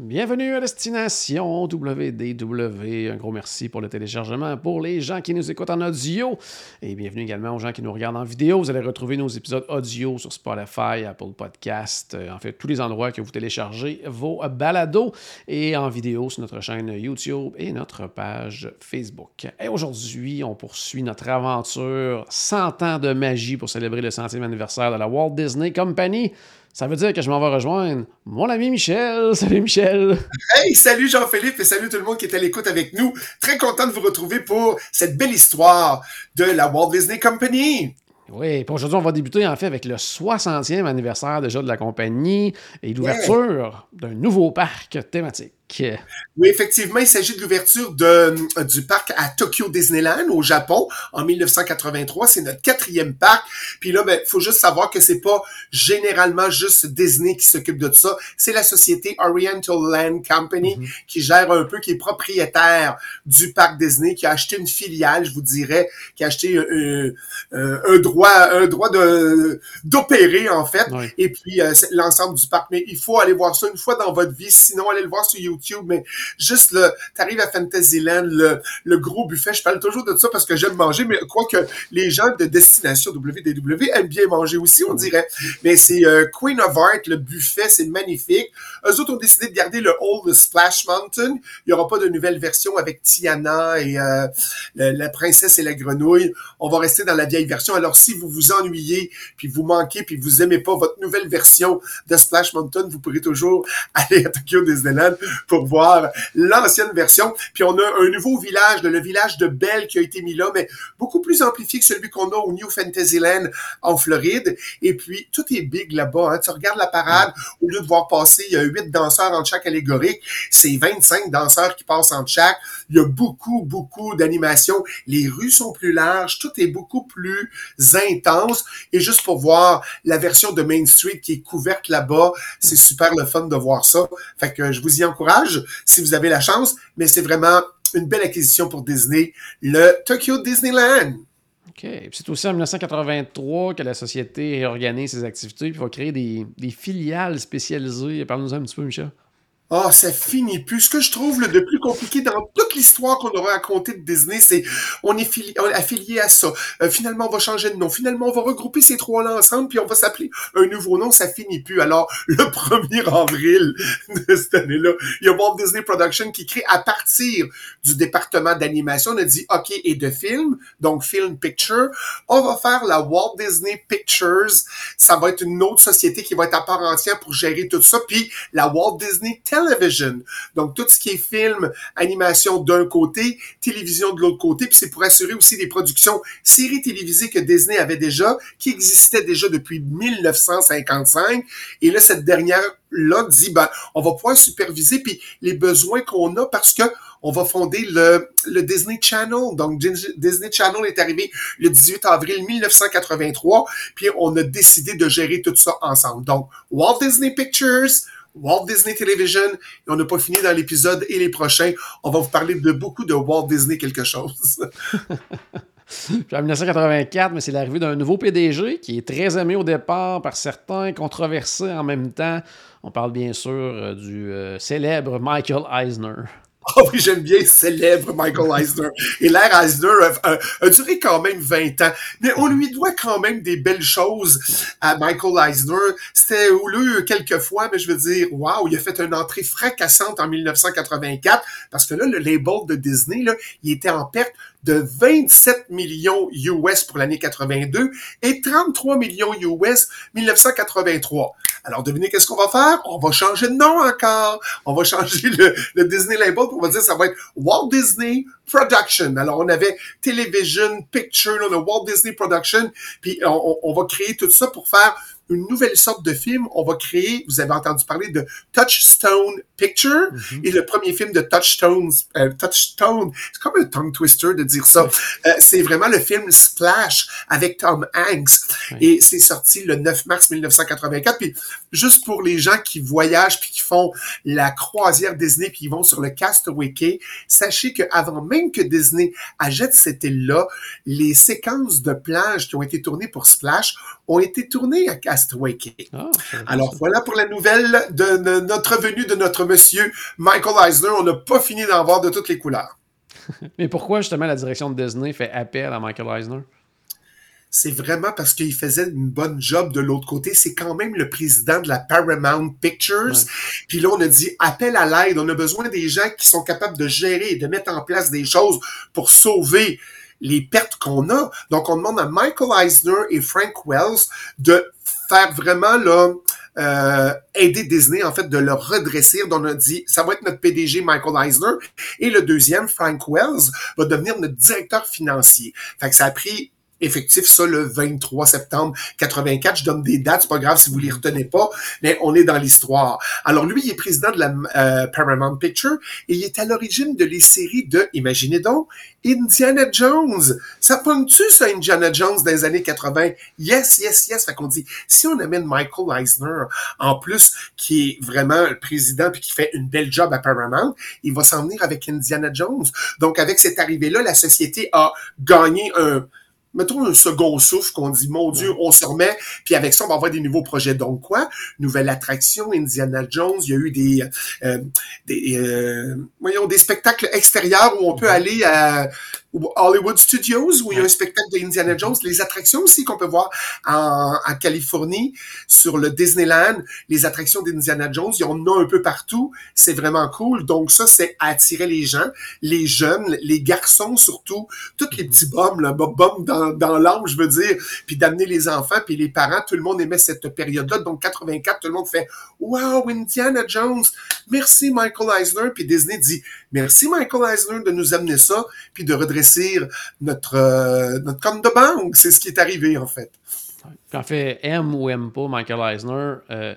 [0.00, 3.10] Bienvenue à Destination WDW.
[3.10, 6.38] Un gros merci pour le téléchargement pour les gens qui nous écoutent en audio
[6.80, 8.58] et bienvenue également aux gens qui nous regardent en vidéo.
[8.58, 12.80] Vous allez retrouver nos épisodes audio sur Spotify, Apple Podcast, euh, en fait tous les
[12.80, 15.10] endroits que vous téléchargez vos balados
[15.48, 19.48] et en vidéo sur notre chaîne YouTube et notre page Facebook.
[19.58, 24.92] Et aujourd'hui, on poursuit notre aventure 100 ans de magie pour célébrer le centième anniversaire
[24.92, 26.34] de la Walt Disney Company.
[26.78, 29.30] Ça veut dire que je m'en vais rejoindre mon ami Michel.
[29.34, 30.16] Salut Michel.
[30.54, 33.12] Hey, salut Jean-Philippe et salut tout le monde qui est à l'écoute avec nous.
[33.40, 37.96] Très content de vous retrouver pour cette belle histoire de la Walt Disney Company.
[38.28, 41.76] Oui, puis aujourd'hui, on va débuter en fait avec le 60e anniversaire déjà de la
[41.76, 45.54] compagnie et l'ouverture d'un nouveau parc thématique.
[46.36, 51.24] Oui, effectivement, il s'agit de l'ouverture de, du parc à Tokyo Disneyland au Japon en
[51.24, 52.26] 1983.
[52.26, 53.44] C'est notre quatrième parc.
[53.80, 57.92] Puis là, ben, faut juste savoir que c'est pas généralement juste Disney qui s'occupe de
[57.92, 58.16] ça.
[58.36, 60.86] C'est la société Oriental Land Company Mhm.
[61.06, 62.96] qui gère un peu, qui est propriétaire
[63.26, 67.14] du parc Disney, qui a acheté une filiale, je vous dirais, qui a acheté euh,
[67.52, 70.86] euh, un droit, un droit de d'opérer en fait.
[70.92, 71.06] Oui.
[71.18, 72.68] Et puis euh, l'ensemble du parc.
[72.70, 74.50] Mais il faut aller voir ça une fois dans votre vie.
[74.50, 75.57] Sinon, allez le voir sur YouTube.
[75.84, 76.04] Mais
[76.38, 79.54] juste le, t'arrives à Fantasyland, le, le gros buffet.
[79.54, 81.56] Je parle toujours de ça parce que j'aime manger, mais quoique
[81.90, 85.26] les gens de destination WDW aiment bien manger aussi, on dirait.
[85.64, 88.50] Mais c'est euh, Queen of Art, le buffet, c'est magnifique.
[88.86, 91.38] Eux autres ont décidé de garder le Old Splash Mountain.
[91.66, 94.26] Il y aura pas de nouvelle version avec Tiana et euh,
[94.74, 96.32] la, la princesse et la grenouille.
[96.60, 97.74] On va rester dans la vieille version.
[97.74, 101.80] Alors si vous vous ennuyez, puis vous manquez, puis vous aimez pas votre nouvelle version
[102.06, 105.14] de Splash Mountain, vous pourrez toujours aller à Tokyo Disneyland
[105.48, 107.34] pour voir l'ancienne version.
[107.54, 110.50] Puis on a un nouveau village, le village de Belle qui a été mis là,
[110.54, 113.48] mais beaucoup plus amplifié que celui qu'on a au New Fantasyland
[113.82, 114.56] en Floride.
[114.82, 116.32] Et puis tout est big là-bas.
[116.32, 116.38] Hein.
[116.38, 119.48] Tu regardes la parade, au lieu de voir passer, il y a huit danseurs entre
[119.48, 120.20] chaque allégorique,
[120.50, 122.58] c'est 25 danseurs qui passent entre chaque.
[122.90, 124.84] Il y a beaucoup, beaucoup d'animations.
[125.06, 127.50] Les rues sont plus larges, tout est beaucoup plus
[128.10, 128.64] intense.
[128.92, 133.14] Et juste pour voir la version de Main Street qui est couverte là-bas, c'est super
[133.14, 134.08] le fun de voir ça.
[134.38, 135.37] Fait que je vous y encourage
[135.84, 137.62] si vous avez la chance, mais c'est vraiment
[137.94, 139.32] une belle acquisition pour Disney,
[139.62, 141.14] le Tokyo Disneyland.
[141.68, 141.86] OK.
[142.12, 146.70] C'est aussi en 1983 que la société réorganise ses activités puis va créer des, des
[146.70, 148.24] filiales spécialisées.
[148.24, 149.10] Parle-nous un petit peu, Michel.
[149.70, 150.80] Oh, ça finit plus.
[150.80, 152.46] Ce que je trouve le de plus compliqué dans
[152.78, 154.64] l'histoire qu'on aura racontée de Disney, c'est
[155.02, 156.52] on est fili- affilié à ça.
[156.82, 157.88] Euh, finalement, on va changer de nom.
[157.90, 161.10] Finalement, on va regrouper ces trois-là ensemble, puis on va s'appeler un nouveau nom.
[161.10, 161.80] Ça finit plus.
[161.80, 163.74] Alors, le 1er avril
[164.28, 167.46] de cette année-là, il y a Walt Disney Production qui crée à partir
[167.84, 169.12] du département d'animation.
[169.12, 171.88] On a dit, OK, et de film, donc Film Picture,
[172.28, 174.50] on va faire la Walt Disney Pictures.
[174.96, 177.82] Ça va être une autre société qui va être à part entière pour gérer tout
[177.82, 177.98] ça.
[178.06, 180.20] Puis la Walt Disney Television.
[180.54, 184.66] Donc, tout ce qui est film, animation d'un côté, télévision de l'autre côté.
[184.66, 189.24] Puis c'est pour assurer aussi des productions séries télévisées que Disney avait déjà, qui existaient
[189.24, 191.44] déjà depuis 1955.
[191.82, 196.34] Et là, cette dernière là dit ben on va pouvoir superviser puis les besoins qu'on
[196.36, 196.84] a parce que
[197.20, 199.54] on va fonder le, le Disney Channel.
[199.54, 203.64] Donc Dis- Disney Channel est arrivé le 18 avril 1983
[203.94, 206.24] puis on a décidé de gérer tout ça ensemble.
[206.24, 207.90] Donc Walt Disney Pictures,
[208.42, 211.72] Walt Disney Television et on n'a pas fini dans l'épisode et les prochains.
[212.02, 214.60] On va vous parler de beaucoup de Walt Disney quelque chose.
[216.32, 220.36] En 1984, mais c'est l'arrivée d'un nouveau PDG qui est très aimé au départ par
[220.36, 222.42] certains, controversé en même temps.
[222.82, 226.24] On parle bien sûr euh, du euh, célèbre Michael Eisner.
[226.76, 228.88] Ah oui, j'aime bien célèbre Michael Eisner.
[229.20, 229.88] Et l'ère Eisner
[230.22, 231.92] a, a- a duré quand même 20 ans.
[232.20, 234.38] Mais on lui doit quand même des belles choses
[234.80, 235.74] à Michael Eisner.
[236.12, 240.20] C'était houleux quelques fois, mais je veux dire, waouh, il a fait une entrée fracassante
[240.20, 244.32] en 1984 parce que là, le label de Disney, là, il était en perte
[244.64, 247.90] de 27 millions US pour l'année 82
[248.22, 251.32] et 33 millions US 1983.
[251.64, 252.80] Alors, devinez qu'est-ce qu'on va faire?
[252.86, 254.40] On va changer de nom encore.
[254.64, 259.16] On va changer le, Disney label on va dire ça va être Walt Disney Production.
[259.16, 262.70] Alors, on avait Television, Picture, on a Walt Disney Production,
[263.00, 264.96] puis on- on va créer tout ça pour faire
[265.30, 266.48] une nouvelle sorte de film.
[266.52, 270.40] On va créer, vous avez entendu parler de Touchstone Picture, Mhm.
[270.44, 274.64] et le premier film de Touchstone, euh, Touchstone, c'est comme un tongue twister de dire
[274.66, 274.88] ça.
[275.26, 278.30] Euh, c'est vraiment le film Splash avec Tom Hanks,
[278.80, 281.18] et c'est sorti le 9 mars 1984.
[281.18, 281.34] Puis
[281.72, 283.92] juste pour les gens qui voyagent puis qui font
[284.24, 288.62] la croisière Disney puis ils vont sur le Castaway Cay, sachez que avant même que
[288.62, 290.46] Disney achète cette île-là,
[290.86, 293.74] les séquences de plage qui ont été tournées pour Splash
[294.06, 295.74] ont été tournées à Castaway Cay.
[295.90, 296.10] Pas
[296.46, 300.90] Alors voilà pour la nouvelle de, de notre venue de notre monsieur Michael Eisner.
[300.98, 302.78] On n'a pas fini d'en voir de toutes les couleurs.
[303.58, 306.40] Mais pourquoi justement la direction de Disney fait appel à Michael Eisner?
[307.50, 310.34] C'est vraiment parce qu'il faisait une bonne job de l'autre côté.
[310.34, 313.14] C'est quand même le président de la Paramount Pictures.
[313.14, 313.32] Ouais.
[313.68, 315.18] Puis là, on a dit appel à l'aide.
[315.18, 318.10] On a besoin des gens qui sont capables de gérer et de mettre en place
[318.10, 318.60] des choses
[318.92, 319.80] pour sauver
[320.20, 321.30] les pertes qu'on a.
[321.50, 324.08] Donc, on demande à Michael Eisner et Frank Wells
[324.38, 324.70] de
[325.08, 326.12] faire vraiment là,
[326.58, 329.20] euh, aider Disney, en fait, de le redresser.
[329.28, 331.54] Donc, on a dit, ça va être notre PDG Michael Eisner.
[332.00, 335.52] Et le deuxième, Frank Wells, va devenir notre directeur financier.
[335.80, 339.58] Fait que ça a pris effectif ça le 23 septembre 84.
[339.58, 341.48] Je donne des dates, c'est pas grave si vous les retenez pas,
[341.82, 342.98] mais on est dans l'histoire.
[343.24, 345.76] Alors lui, il est président de la euh, Paramount Picture
[346.08, 348.68] et il est à l'origine de les séries de, imaginez donc,
[349.04, 350.38] Indiana Jones.
[350.60, 353.10] Ça pogne-tu ça, Indiana Jones des années 80?
[353.38, 354.24] Yes, yes, yes.
[354.24, 356.44] Fait qu'on dit, si on amène Michael Eisner,
[356.78, 360.74] en plus, qui est vraiment le président puis qui fait une belle job à Paramount,
[361.02, 362.66] il va s'en venir avec Indiana Jones.
[362.98, 366.06] Donc avec cette arrivée-là, la société a gagné un
[366.58, 369.88] mettons un second souffle qu'on dit mon Dieu on se remet puis avec ça on
[369.88, 370.74] va avoir des nouveaux projets.
[370.74, 371.30] Donc quoi?
[371.58, 374.04] Nouvelle attraction Indiana Jones il y a eu des
[374.42, 374.58] euh,
[375.06, 378.90] des euh, voyons des spectacles extérieurs où on peut aller à
[379.32, 381.96] Hollywood Studios où il y a un spectacle de Indiana Jones.
[382.02, 383.28] Les attractions aussi qu'on peut voir
[383.66, 385.14] en, en Californie
[385.46, 389.32] sur le Disneyland les attractions d'Indiana Jones il y en a un peu partout.
[389.54, 390.44] C'est vraiment cool.
[390.44, 392.08] Donc ça c'est attirer les gens
[392.42, 394.48] les jeunes les garçons surtout.
[394.76, 397.56] Tous les petits bums là bum bum dans, dans je veux dire
[397.86, 401.02] puis d'amener les enfants puis les parents tout le monde aimait cette période là donc
[401.02, 402.08] 84 tout le monde fait
[402.40, 403.84] wow Indiana Jones!
[404.30, 405.50] Merci Michael Eisner!
[405.54, 406.22] Puis Disney dit
[406.52, 409.58] merci Michael Eisner de nous amener ça puis de redresser
[410.00, 411.96] notre euh, notre compte de banque.
[411.96, 413.10] C'est ce qui est arrivé en fait.
[413.88, 416.54] Puis en fait, aime ou aime pas Michael Eisner, euh,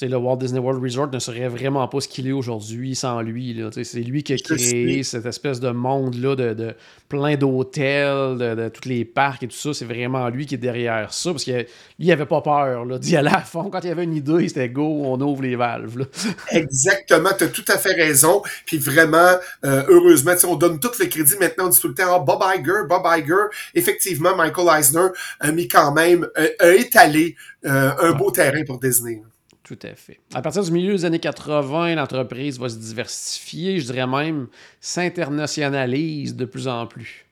[0.00, 3.60] le Walt Disney World Resort ne serait vraiment pas ce qu'il est aujourd'hui sans lui.
[3.82, 6.74] C'est lui qui a créé cette espèce de monde-là de, de
[7.08, 9.74] plein d'hôtels, de, de tous les parcs et tout ça.
[9.74, 11.66] C'est vraiment lui qui est derrière ça parce que lui,
[11.98, 13.70] il avait pas peur là, d'y aller à fond.
[13.70, 15.98] Quand il y avait une idée, c'était go, on ouvre les valves.
[15.98, 16.04] là.
[16.50, 18.42] Exactement, tu as tout à fait raison.
[18.66, 19.34] Puis vraiment,
[19.64, 22.42] euh, heureusement, on donne tout le crédit maintenant, on dit tout le temps, ah, Bob
[22.56, 23.46] Iger, Bob Iger.
[23.74, 25.08] Effectivement, Michael Eisner
[25.40, 29.22] a mis quand même, euh, a étalé euh, un beau terrain pour Disney.
[29.68, 30.38] Tout à.
[30.38, 34.48] À partir du milieu des années 80, l'entreprise va se diversifier, je dirais même
[34.80, 37.27] s'internationalise de plus en plus.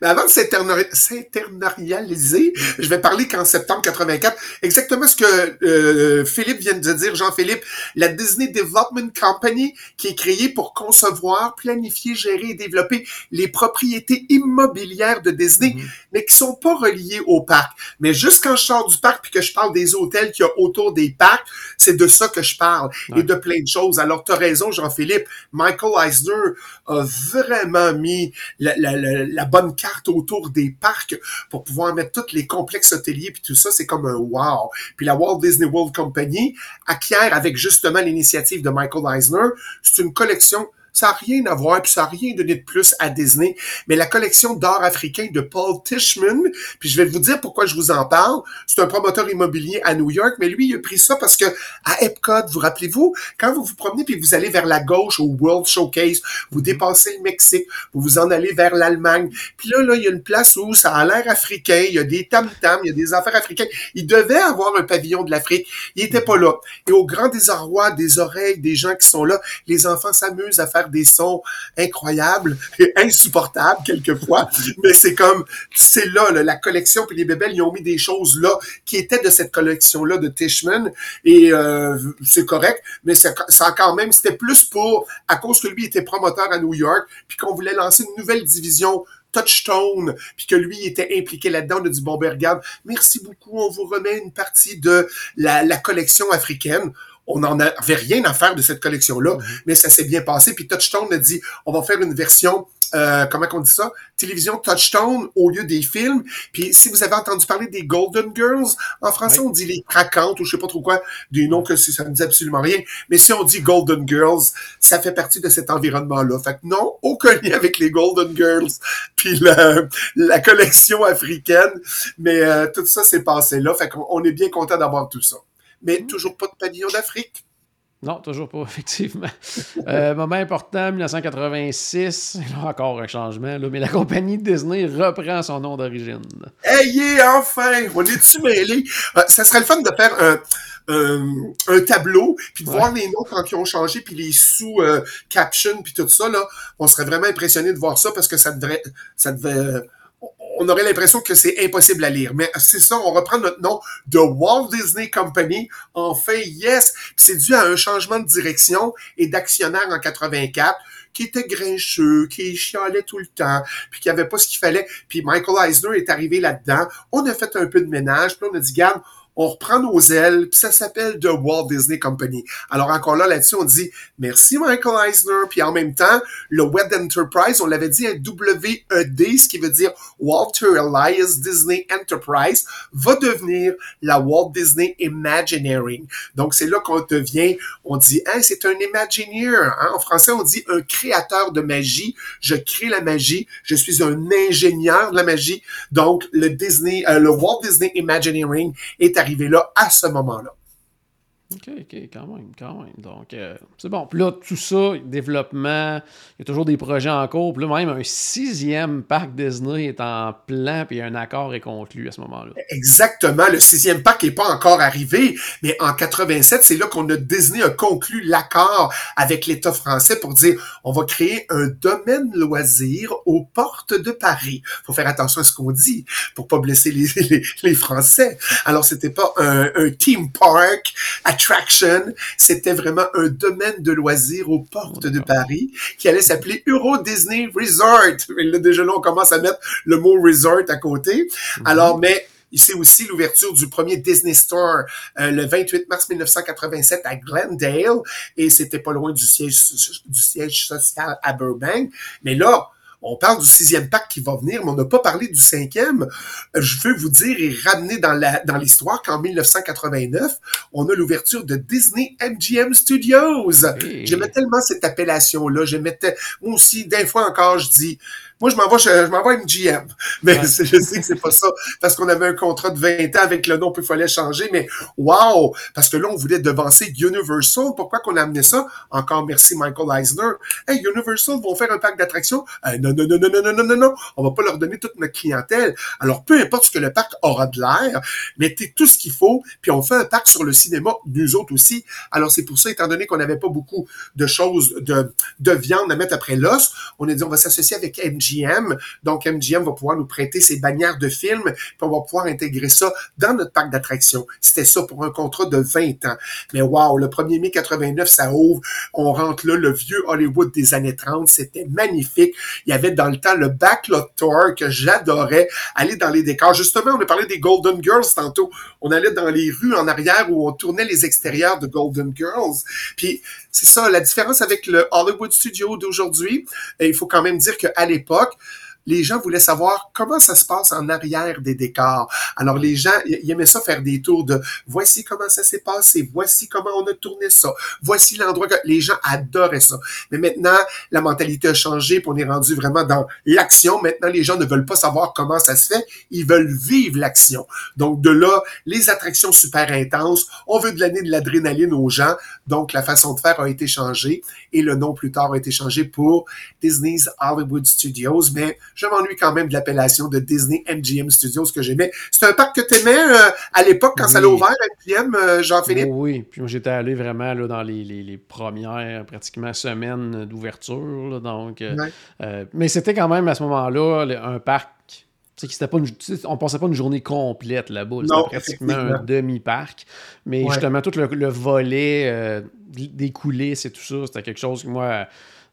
[0.00, 6.24] Mais avant de s'interna- s'internaliser, je vais parler qu'en septembre 84, exactement ce que euh,
[6.24, 7.62] Philippe vient de dire, Jean-Philippe,
[7.94, 14.26] la Disney Development Company, qui est créée pour concevoir, planifier, gérer et développer les propriétés
[14.28, 15.76] immobilières de Disney,
[16.12, 17.76] mais qui sont pas reliées au parc.
[18.00, 20.48] Mais juste quand je sors du parc puis que je parle des hôtels qu'il y
[20.48, 23.20] a autour des parcs, c'est de ça que je parle Ouais.
[23.20, 23.98] et de plein de choses.
[23.98, 25.26] Alors, tu as raison, Jean-Philippe.
[25.52, 26.32] Michael Eisner
[26.86, 31.18] a vraiment mis la, la, la, la bonne carte autour des parcs
[31.50, 33.70] pour pouvoir mettre tous les complexes hôteliers puis tout ça.
[33.70, 34.70] C'est comme un wow.
[34.96, 36.54] Puis la Walt Disney World Company
[36.86, 39.48] acquiert avec justement l'initiative de Michael Eisner.
[39.82, 42.94] C'est une collection ça n'a rien à voir, puis ça n'a rien donné de plus
[42.98, 43.56] à Disney.
[43.88, 46.44] Mais la collection d'art africain de Paul Tishman,
[46.78, 48.40] puis je vais vous dire pourquoi je vous en parle.
[48.66, 51.44] C'est un promoteur immobilier à New York, mais lui, il a pris ça parce que
[51.84, 55.36] à Epcot, vous rappelez-vous, quand vous vous promenez puis vous allez vers la gauche au
[55.40, 59.30] World Showcase, vous dépassez le Mexique, vous vous en allez vers l'Allemagne.
[59.56, 61.98] Puis là, là, il y a une place où ça a l'air africain, il y
[61.98, 63.68] a des tam-tams, il y a des affaires africaines.
[63.94, 65.66] Il devait avoir un pavillon de l'Afrique.
[65.96, 66.52] Il était pas là.
[66.86, 70.66] Et au grand désarroi des oreilles des gens qui sont là, les enfants s'amusent à
[70.66, 71.42] faire des sons
[71.76, 74.48] incroyables et insupportables quelquefois.
[74.82, 77.98] Mais c'est comme, c'est là, là, la collection, puis les bébés, ils ont mis des
[77.98, 80.92] choses là qui étaient de cette collection-là de Tishman.
[81.24, 83.34] Et euh, c'est correct, mais ça,
[83.76, 87.36] quand même, c'était plus pour, à cause que lui était promoteur à New York, puis
[87.36, 91.88] qu'on voulait lancer une nouvelle division Touchstone, puis que lui était impliqué là-dedans, on a
[91.88, 96.30] dit, bon, ben regarde, merci beaucoup, on vous remet une partie de la, la collection
[96.30, 96.92] africaine.
[97.26, 99.60] On n'en avait rien à faire de cette collection-là, mm-hmm.
[99.66, 100.54] mais ça s'est bien passé.
[100.54, 104.56] Puis Touchstone a dit, on va faire une version euh, comment on dit ça, télévision
[104.58, 106.22] Touchstone au lieu des films.
[106.52, 108.68] Puis si vous avez entendu parler des Golden Girls,
[109.00, 111.02] en français on dit les craquantes ou je sais pas trop quoi,
[111.32, 112.78] des noms que ça ne dit absolument rien.
[113.08, 114.42] Mais si on dit Golden Girls,
[114.78, 116.38] ça fait partie de cet environnement-là.
[116.38, 118.70] Fait que non, aucun lien avec les Golden Girls,
[119.16, 119.82] puis la,
[120.14, 121.72] la collection africaine.
[122.18, 123.74] Mais euh, tout ça s'est passé là.
[123.74, 125.36] Fait qu'on est bien content d'avoir tout ça.
[125.82, 126.06] Mais mm.
[126.06, 127.44] toujours pas de pavillon d'Afrique.
[128.04, 129.30] Non, toujours pas, effectivement.
[129.88, 135.60] Euh, moment important, 1986, là encore un changement, là, mais la compagnie Disney reprend son
[135.60, 136.22] nom d'origine.
[136.62, 137.86] Ayez enfin!
[137.94, 138.84] On est-tu mêlés?
[139.16, 140.38] Euh, ça serait le fun de faire un,
[141.68, 145.94] un, tableau, puis de voir les noms quand ils ont changé, puis les sous-captions, puis
[145.94, 146.46] tout ça, là.
[146.78, 148.82] On serait vraiment impressionné de voir ça parce que ça devrait,
[149.16, 149.80] ça devait
[150.64, 152.32] on aurait l'impression que c'est impossible à lire.
[152.34, 155.68] Mais c'est ça, on reprend notre nom de Walt Disney Company.
[155.92, 156.94] Enfin, yes!
[157.16, 160.76] c'est dû à un changement de direction et d'actionnaire en 84
[161.12, 164.86] qui était grincheux, qui chialait tout le temps, puis qui avait pas ce qu'il fallait.
[165.08, 166.88] Puis Michael Eisner est arrivé là-dedans.
[167.12, 169.00] On a fait un peu de ménage, puis on a dit, garde,
[169.36, 172.44] on reprend nos ailes, puis ça s'appelle The Walt Disney Company.
[172.70, 176.92] Alors encore là, là-dessus, on dit merci Michael Eisner, puis en même temps, le Web
[176.94, 183.16] Enterprise, on l'avait dit un WED, ce qui veut dire Walter Elias Disney Enterprise, va
[183.16, 186.06] devenir la Walt Disney Imagineering.
[186.34, 189.72] Donc c'est là qu'on devient, on dit, hein, c'est un Imagineer.
[189.80, 189.90] Hein?
[189.94, 192.14] En français, on dit un créateur de magie.
[192.40, 193.46] Je crée la magie.
[193.62, 195.62] Je suis un ingénieur de la magie.
[195.92, 200.50] Donc le Disney, euh, le Walt Disney Imagineering est arrivé là à ce moment-là.
[201.54, 202.92] OK, OK, quand même, quand même.
[202.98, 204.06] Donc, euh, c'est bon.
[204.06, 206.00] Puis là, tout ça, développement,
[206.38, 207.52] il y a toujours des projets en cours.
[207.52, 212.08] Puis là, même un sixième parc Disney est en plan, puis un accord est conclu
[212.08, 212.52] à ce moment-là.
[212.70, 213.44] Exactement.
[213.50, 217.62] Le sixième parc n'est pas encore arrivé, mais en 87, c'est là qu'on a Disney
[217.62, 223.44] a conclu l'accord avec l'État français pour dire on va créer un domaine loisir aux
[223.44, 224.62] portes de Paris.
[224.84, 228.38] faut faire attention à ce qu'on dit pour pas blesser les, les, Français.
[228.64, 230.94] Alors, c'était pas un, un theme park
[231.44, 232.14] attraction.
[232.36, 237.48] C'était vraiment un domaine de loisirs aux portes de Paris qui allait s'appeler Euro Disney
[237.54, 238.16] Resort.
[238.38, 241.28] Et là, déjà là, on commence à mettre le mot resort à côté.
[241.58, 241.66] Mhm.
[241.66, 244.84] Alors, mais c'est aussi l'ouverture du premier Disney Store
[245.18, 248.00] euh, le 28 mars 1987 à Glendale
[248.36, 249.58] et c'était pas loin du siège
[250.06, 251.90] du siège social à Burbank.
[252.22, 252.68] Mais là,
[253.04, 256.08] on parle du sixième pacte qui va venir, mais on n'a pas parlé du cinquième.
[256.54, 260.32] Je veux vous dire et ramener dans la dans l'histoire qu'en 1989,
[260.72, 263.50] on a l'ouverture de Disney MGM Studios.
[264.04, 265.64] J'aimais tellement cette appellation-là.
[265.66, 265.98] J'aimais
[266.40, 267.98] moi aussi, des fois encore, je dis
[268.40, 269.86] moi, je m'en vais, je, m'en vais MGM.
[270.22, 271.46] Mais je sais que c'est pas ça.
[271.80, 274.48] Parce qu'on avait un contrat de 20 ans avec le nom, puis il fallait changer.
[274.52, 274.66] Mais
[274.98, 275.54] wow!
[275.74, 277.66] Parce que là, on voulait devancer Universal.
[277.76, 278.66] Pourquoi qu'on a amené ça?
[278.90, 280.32] Encore merci Michael Eisner.
[280.66, 282.44] Hey, Universal vont faire un parc d'attractions?
[282.80, 283.94] non, non, non, non, non, non, non, non, non.
[284.16, 285.74] On va pas leur donner toute notre clientèle.
[286.00, 288.00] Alors, peu importe ce que le parc aura de l'air,
[288.36, 291.54] mettez tout ce qu'il faut, puis on fait un parc sur le cinéma, nous autres
[291.54, 291.84] aussi.
[292.10, 293.86] Alors, c'est pour ça, étant donné qu'on n'avait pas beaucoup
[294.16, 297.76] de choses, de, de viande à mettre après l'os, on a dit, on va s'associer
[297.76, 298.76] avec MGM MGM.
[299.02, 302.68] Donc, MGM va pouvoir nous prêter ses bannières de films, puis on va pouvoir intégrer
[302.68, 304.26] ça dans notre parc d'attractions.
[304.40, 306.16] C'était ça pour un contrat de 20 ans.
[306.52, 308.60] Mais wow, le 1er mai 89, ça ouvre.
[308.92, 311.28] On rentre là, le vieux Hollywood des années 30.
[311.28, 312.34] C'était magnifique.
[312.66, 315.48] Il y avait dans le temps le Backlot Tour que j'adorais.
[315.74, 316.54] Aller dans les décors.
[316.54, 318.50] Justement, on a parlé des Golden Girls tantôt.
[318.80, 322.56] On allait dans les rues en arrière où on tournait les extérieurs de Golden Girls.
[322.96, 326.46] Puis c'est ça, la différence avec le Hollywood Studio d'aujourd'hui.
[326.80, 328.36] Il faut quand même dire qu'à l'époque, book
[328.86, 332.10] les gens voulaient savoir comment ça se passe en arrière des décors.
[332.36, 336.08] Alors les gens, ils aimaient ça faire des tours de voici comment ça s'est passé,
[336.12, 339.78] voici comment on a tourné ça, voici l'endroit que les gens adoraient ça.
[340.10, 340.58] Mais maintenant,
[340.90, 343.80] la mentalité a changé, puis on est rendu vraiment dans l'action.
[343.80, 347.46] Maintenant, les gens ne veulent pas savoir comment ça se fait, ils veulent vivre l'action.
[347.76, 352.14] Donc de là, les attractions super intenses, on veut donner de l'adrénaline aux gens.
[352.46, 354.22] Donc la façon de faire a été changée
[354.52, 356.26] et le nom plus tard a été changé pour
[356.62, 358.30] Disney's Hollywood Studios.
[358.74, 361.90] Je m'ennuie quand même de l'appellation de Disney MGM Studios que j'aimais.
[362.10, 364.54] C'est un parc que tu aimais euh, à l'époque quand ça l'a ouvert,
[364.86, 365.88] MGM, euh, Jean-Philippe?
[365.90, 371.20] Oui, puis moi j'étais allé vraiment là, dans les, les, premières pratiquement semaines d'ouverture.
[371.20, 374.70] Donc, euh, mais c'était quand même à ce moment-là un parc
[375.36, 375.78] c'était pas
[376.26, 377.96] on pensait pas une journée complète là-bas.
[378.02, 379.84] C'était pratiquement un demi-parc.
[380.26, 384.68] Mais justement, tout le, le volet des coulisses et tout ça, c'était quelque chose que
[384.68, 385.06] moi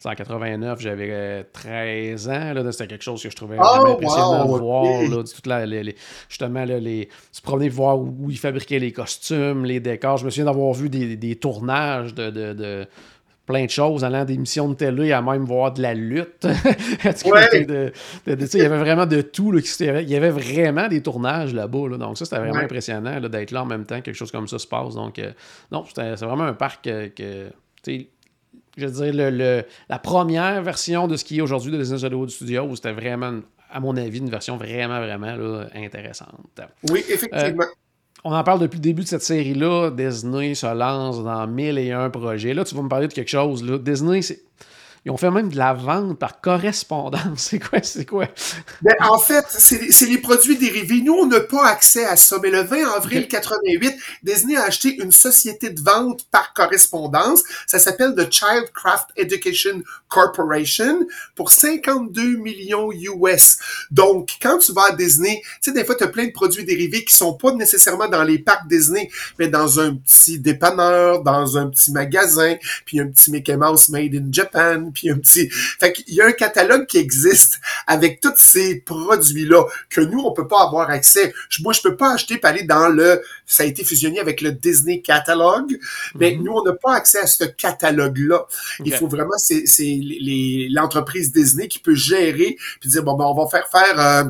[0.10, 2.54] en 89, j'avais 13 ans.
[2.54, 5.02] Là, c'était quelque chose que je trouvais Oh, vraiment impressionnant wow, de voir.
[5.04, 5.96] Là, toute la- les- les-
[6.30, 10.18] justement, là, les, se promener voir où, ils fabriquaient les costumes, les décors.
[10.18, 12.88] Je me souviens d'avoir vu des, des tournages de, de- de
[13.46, 16.46] plein de choses, allant d'émissions de télé à même voir de la lutte.
[17.26, 17.66] Ouais.
[17.66, 17.92] de-
[18.28, 19.52] de- de- il y avait vraiment de tout.
[19.52, 19.60] Là,
[20.02, 21.90] il y avait vraiment des tournages là-bas.
[21.90, 21.98] là.
[21.98, 22.64] donc ça, c'était vraiment Ouais.
[22.64, 24.96] impressionnant d'être là en même temps, quelque chose comme ça se passe.
[24.96, 25.32] Donc, euh,
[25.72, 27.48] non, c'est vraiment un parc euh, que,
[28.78, 32.04] je veux dire, le, le- la première version de ce qui est aujourd'hui de Disney
[32.04, 33.40] Hollywood Studios, c'était vraiment,
[33.72, 36.30] à mon avis, une version vraiment, vraiment là, intéressante.
[36.90, 37.66] Oui, effectivement.
[38.24, 39.90] On en parle depuis le début de cette série-là.
[39.90, 42.54] Disney se lance dans mille et un projets.
[42.54, 43.64] Là, tu vas me parler de quelque chose.
[43.64, 43.80] Là.
[43.80, 44.44] Disney, c'est-
[45.04, 47.22] ils ont fait même de la vente par correspondance.
[47.38, 47.80] C'est quoi?
[47.82, 48.28] C'est quoi?
[48.84, 51.02] Ben, en fait, c'est les produits dérivés.
[51.02, 52.38] Nous, on n'a pas accès à ça.
[52.42, 53.30] Mais le 20 avril Ok.
[53.30, 57.42] 88, Disney a acheté une société de vente par correspondance.
[57.66, 61.00] Ça s'appelle The Childcraft Education Corporation
[61.36, 63.58] pour 52 millions US.
[63.90, 66.66] Donc, quand tu vas à Disney, tu sais, des fois, tu as plein de produits
[66.66, 71.58] dérivés qui sont pas nécessairement dans les parcs Disney, mais dans un petit dépanneur, dans
[71.58, 72.56] un petit magasin,
[72.86, 75.50] puis un petit Mickey Mouse made in Japan, puis un petit...
[75.50, 80.34] Fait qu'il y a un catalogue qui existe avec tous ces produits-là que nous, on
[80.34, 81.34] peut pas avoir accès.
[81.62, 83.22] Moi, je peux pas acheter et aller dans le...
[83.46, 85.78] Ça a été fusionné avec le Disney Catalogue,
[86.16, 88.46] mais nous, on n'a pas accès à ce catalogue-là.
[88.86, 89.38] Il faut vraiment...
[89.38, 93.68] C'est c'est les- l'entreprise Disney qui peut gérer puis dire, bon, ben, on va faire
[93.70, 94.24] faire euh,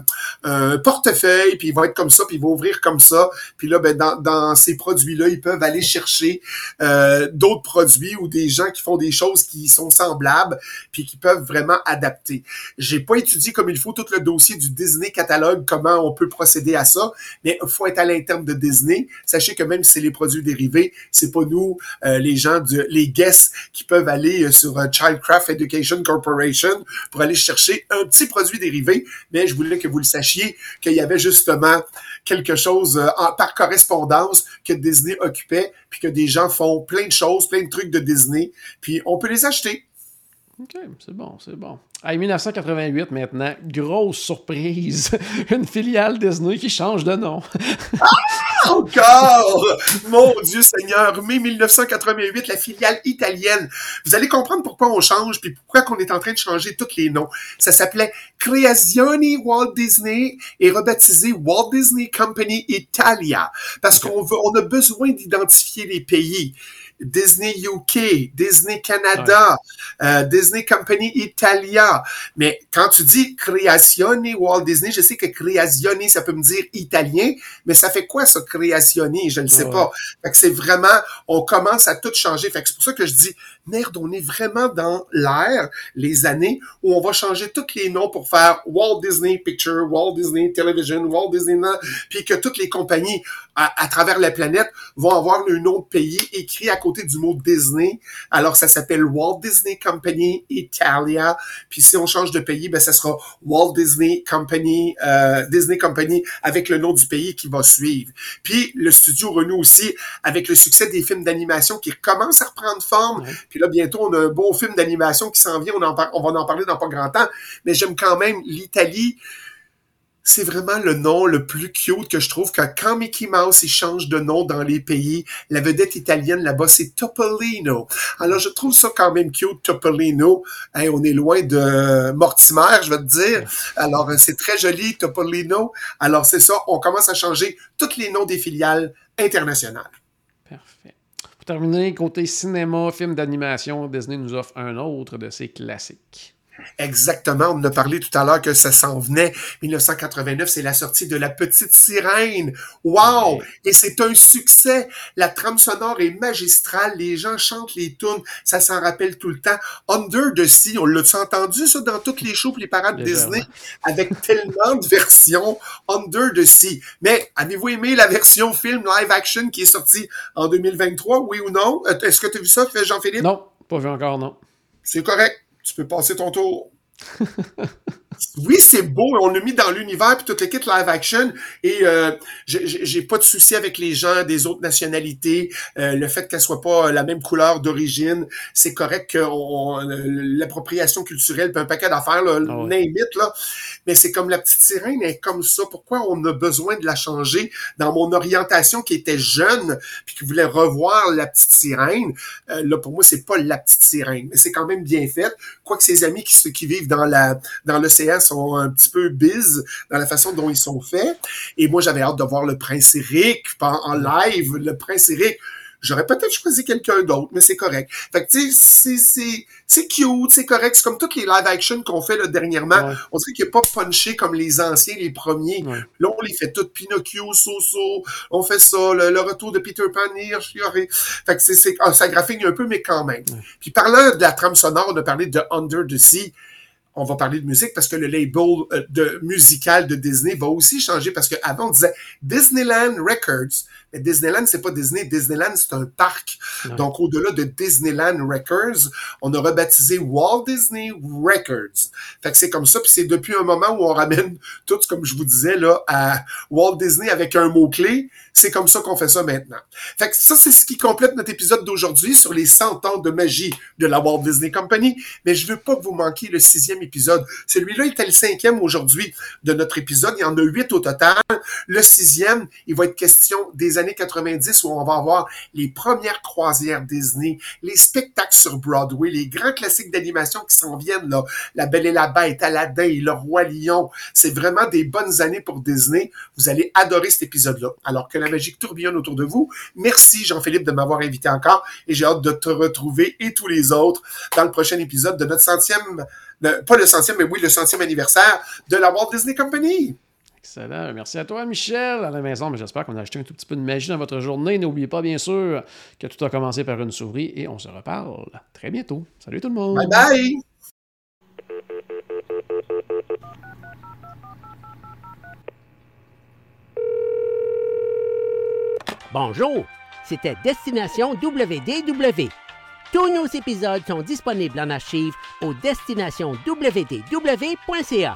[0.43, 3.29] un portefeuille, puis il va être comme ça, puis il va ouvrir comme ça.
[3.57, 6.41] Puis là, ben, dans, dans ces produits-là, ils peuvent aller chercher
[6.81, 10.50] euh, d'autres produits ou des gens qui font des choses qui sont semblables,
[10.91, 12.43] puis qui peuvent vraiment adapter.
[12.77, 16.29] J'ai pas étudié comme il faut tout le dossier du Disney catalogue, comment on peut
[16.29, 17.11] procéder à ça,
[17.43, 19.07] mais il faut être à l'interne de Disney.
[19.25, 22.85] Sachez que même si c'est les produits dérivés, c'est pas nous, euh, les gens, de,
[22.89, 28.05] les guests, qui peuvent aller euh, sur euh, Childcraft Education Corporation pour aller chercher un
[28.05, 31.81] petit produit dérivé, mais je voulais que vous le sachiez qu'il y avait justement
[32.25, 33.01] quelque chose
[33.37, 37.69] par correspondance que Disney occupait, puis que des gens font plein de choses, plein de
[37.69, 39.85] trucs de Disney, puis on peut les acheter.
[40.61, 41.79] OK, c'est bon, c'est bon.
[42.03, 45.09] En 1988, maintenant, grosse surprise.
[45.49, 47.41] Une filiale Disney qui change de nom.
[48.67, 49.77] Encore!
[50.09, 53.69] Mon Dieu Seigneur, mai 1988, la filiale italienne.
[54.05, 56.95] Vous allez comprendre pourquoi on change, puis pourquoi qu'on est en train de changer tous
[56.95, 57.27] les noms.
[57.57, 64.53] Ça s'appelait Creazioni Walt Disney et rebaptisé Walt Disney Company Italia, parce qu'on veut, on
[64.55, 66.53] a besoin d'identifier les pays.
[67.01, 69.57] Disney UK, Disney Canada,
[70.01, 72.03] euh, Disney Company Italia.
[72.35, 76.63] Mais quand tu dis Creazioni Walt Disney, je sais que Creazioni, ça peut me dire
[76.73, 77.33] italien,
[77.65, 79.29] mais ça fait quoi ça, Creazioni?
[79.29, 79.71] Je ne sais Ouais.
[79.71, 79.91] pas.
[80.23, 80.87] Fait que c'est vraiment,
[81.27, 82.49] on commence à tout changer.
[82.49, 83.35] Fait que c'est pour ça que je dis,
[83.67, 88.09] merde, on est vraiment dans l'ère, les années où on va changer tous les noms
[88.09, 91.57] pour faire Walt Disney Picture, Walt Disney Television, Walt Disney,
[92.09, 93.21] puis que toutes les compagnies
[93.55, 97.17] à, à travers la planète vont avoir le nom de pays écrit à côté du
[97.17, 97.99] mot Disney.
[98.29, 101.37] Alors, ça s'appelle Walt Disney Company Italia.
[101.69, 106.23] Puis si on change de pays, ben, ça sera Walt Disney Company, euh, Disney Company
[106.43, 108.11] avec le nom du pays qui va suivre.
[108.43, 112.81] Puis le studio renoue aussi avec le succès des films d'animation qui commencent à reprendre
[112.81, 113.23] forme.
[113.23, 113.31] Ouais.
[113.49, 115.73] Puis là, bientôt, on a un beau film d'animation qui s'en vient.
[115.77, 117.27] On, en on va en parler dans pas grand temps.
[117.65, 119.17] Mais j'aime quand même l'Italie.
[120.23, 123.69] C'est vraiment le nom le plus cute que je trouve que quand Mickey Mouse il
[123.69, 127.87] change de nom dans les pays, la vedette italienne là-bas c'est Topolino.
[128.19, 130.43] Alors je trouve ça quand même cute Topolino.
[130.75, 133.51] Hey, on est loin de Mortimer, je vais te dire.
[133.75, 135.71] Alors euh, c'est très joli Topolino.
[135.99, 139.89] Alors c'est ça, on commence à changer tous les noms des filiales internationales.
[140.47, 140.95] Parfait.
[141.35, 146.35] Pour terminer, côté cinéma, film d'animation, Disney nous offre un autre de ses classiques.
[146.77, 149.33] Exactement, on en a parlé tout à l'heure que ça s'en venait.
[149.61, 152.53] 1989, c'est la sortie de La Petite Sirène.
[152.83, 153.41] Wow!
[153.65, 154.87] Et c'est un succès.
[155.15, 156.93] La trame sonore est magistrale.
[156.97, 158.21] Les gens chantent les tunes.
[158.43, 159.57] Ça s'en rappelle tout le temps.
[159.87, 163.31] Under the Sea, on l'a entendu ça dans toutes les shows les parades Légèrement.
[163.31, 163.47] Disney?
[163.83, 166.81] Avec tellement de versions Under the Sea.
[167.01, 171.49] Mais avez-vous aimé la version film live action qui est sortie en 2023, oui ou
[171.49, 171.81] non?
[171.87, 173.23] Euh, Est-ce que tu as vu ça, Jean-Philippe?
[173.23, 174.35] Non, pas vu encore, non.
[174.83, 175.40] C'est correct.
[175.63, 176.71] Tu peux passer ton tour.
[178.37, 179.17] oui, c'est beau.
[179.21, 181.33] On l'a mis dans l'univers puis toute l'équipe live action.
[181.63, 182.11] Et euh,
[182.45, 185.51] j'ai pas de souci avec les gens des autres nationalités.
[185.77, 191.51] Euh, le fait qu'elle soit pas la même couleur d'origine, c'est correct que l'appropriation culturelle,
[191.51, 193.33] puis un paquet d'affaires, là, oh là.
[193.87, 195.63] Mais c'est comme la petite sirène, elle est comme ça.
[195.69, 200.25] Pourquoi on a besoin de la changer dans mon orientation qui était jeune puis qui
[200.25, 202.13] voulait revoir la petite sirène?
[202.49, 205.33] Euh, là, pour moi, c'est pas la petite sirène, mais c'est quand même bien fait.
[205.63, 207.79] Quoique ses amis qui, qui vivent dans la dans
[208.19, 211.19] sont un petit peu biz dans la façon dont ils sont faits.
[211.57, 214.55] Et moi, j'avais hâte de voir le prince Eric en live.
[214.55, 215.37] Le prince Eric,
[215.81, 217.89] J'aurais peut-être choisi quelqu'un d'autre, mais c'est correct.
[218.11, 220.75] Fait que, tu sais, c'est, c'est cute, c'est correct.
[220.75, 222.93] C'est comme toutes les live action qu'on fait là, dernièrement.
[223.11, 225.63] On dirait qu'il n'est pas punché comme les anciens, les premiers.
[225.99, 226.71] Là, on les fait toutes.
[226.71, 228.93] Pinocchio, Soso, on fait ça.
[228.93, 230.53] Le, retour de Peter Pan, Hirsch,
[231.25, 233.25] Fait que c'est, c'est, ah, ça graphique un peu, mais quand même.
[233.59, 236.31] Puis parlant de la trame sonore, on a parlé de Under the Sea
[236.95, 240.47] on va parler de musique parce que le label euh, de musical de Disney va
[240.47, 245.73] aussi changer parce qu'avant on disait Disneyland Records, mais Disneyland c'est pas Disney, Disneyland c'est
[245.73, 246.37] un parc.
[246.77, 248.89] Donc au-delà de Disneyland Records,
[249.21, 251.91] on a rebaptisé Walt Disney Records.
[252.21, 255.05] Fait que c'est comme ça puis c'est depuis un moment où on ramène tout comme
[255.05, 258.95] je vous disais là à Walt Disney avec un mot clé, c'est comme ça qu'on
[258.95, 259.59] fait ça maintenant.
[259.97, 263.11] Fait que ça c'est ce qui complète notre épisode d'aujourd'hui sur les 100 ans de
[263.11, 266.81] magie de la Walt Disney Company, mais je veux pas que vous manquiez le sixième
[266.81, 267.25] épisode.
[267.47, 270.15] Celui-là était le cinquième aujourd'hui de notre épisode.
[270.17, 271.15] Il y en a huit au total.
[271.67, 276.21] Le sixième, il va être question des années 90 où on va avoir les premières
[276.21, 281.23] croisières Disney, les spectacles sur Broadway, les grands classiques d'animation qui s'en viennent, là.
[281.55, 283.89] La Belle et la Bête, Aladdin, Le Roi Lion.
[284.13, 286.11] C'est vraiment des bonnes années pour Disney.
[286.37, 287.69] Vous allez adorer cet épisode-là.
[287.83, 289.49] Alors que la magique tourbillonne autour de vous.
[289.75, 293.71] Merci, Jean-Philippe, de m'avoir invité encore et j'ai hâte de te retrouver et tous les
[293.71, 294.01] autres
[294.35, 296.05] dans le prochain épisode de notre centième
[296.41, 299.95] pas le centième, mais oui, le centième anniversaire de la Walt Disney Company.
[300.43, 300.91] Excellent.
[300.93, 302.49] Merci à toi, Michel, à la maison.
[302.49, 304.57] Mais j'espère qu'on a acheté un tout petit peu de magie dans votre journée.
[304.57, 305.63] N'oubliez pas, bien sûr,
[305.99, 309.05] que tout a commencé par une souris et on se reparle très bientôt.
[309.19, 309.77] Salut tout le monde.
[309.77, 310.35] Bye bye.
[319.13, 319.65] Bonjour,
[320.05, 322.29] c'était Destination WDW.
[322.91, 328.15] Tous nos épisodes sont disponibles en archive au destination www.ca.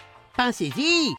[0.35, 1.15] Pensez-y.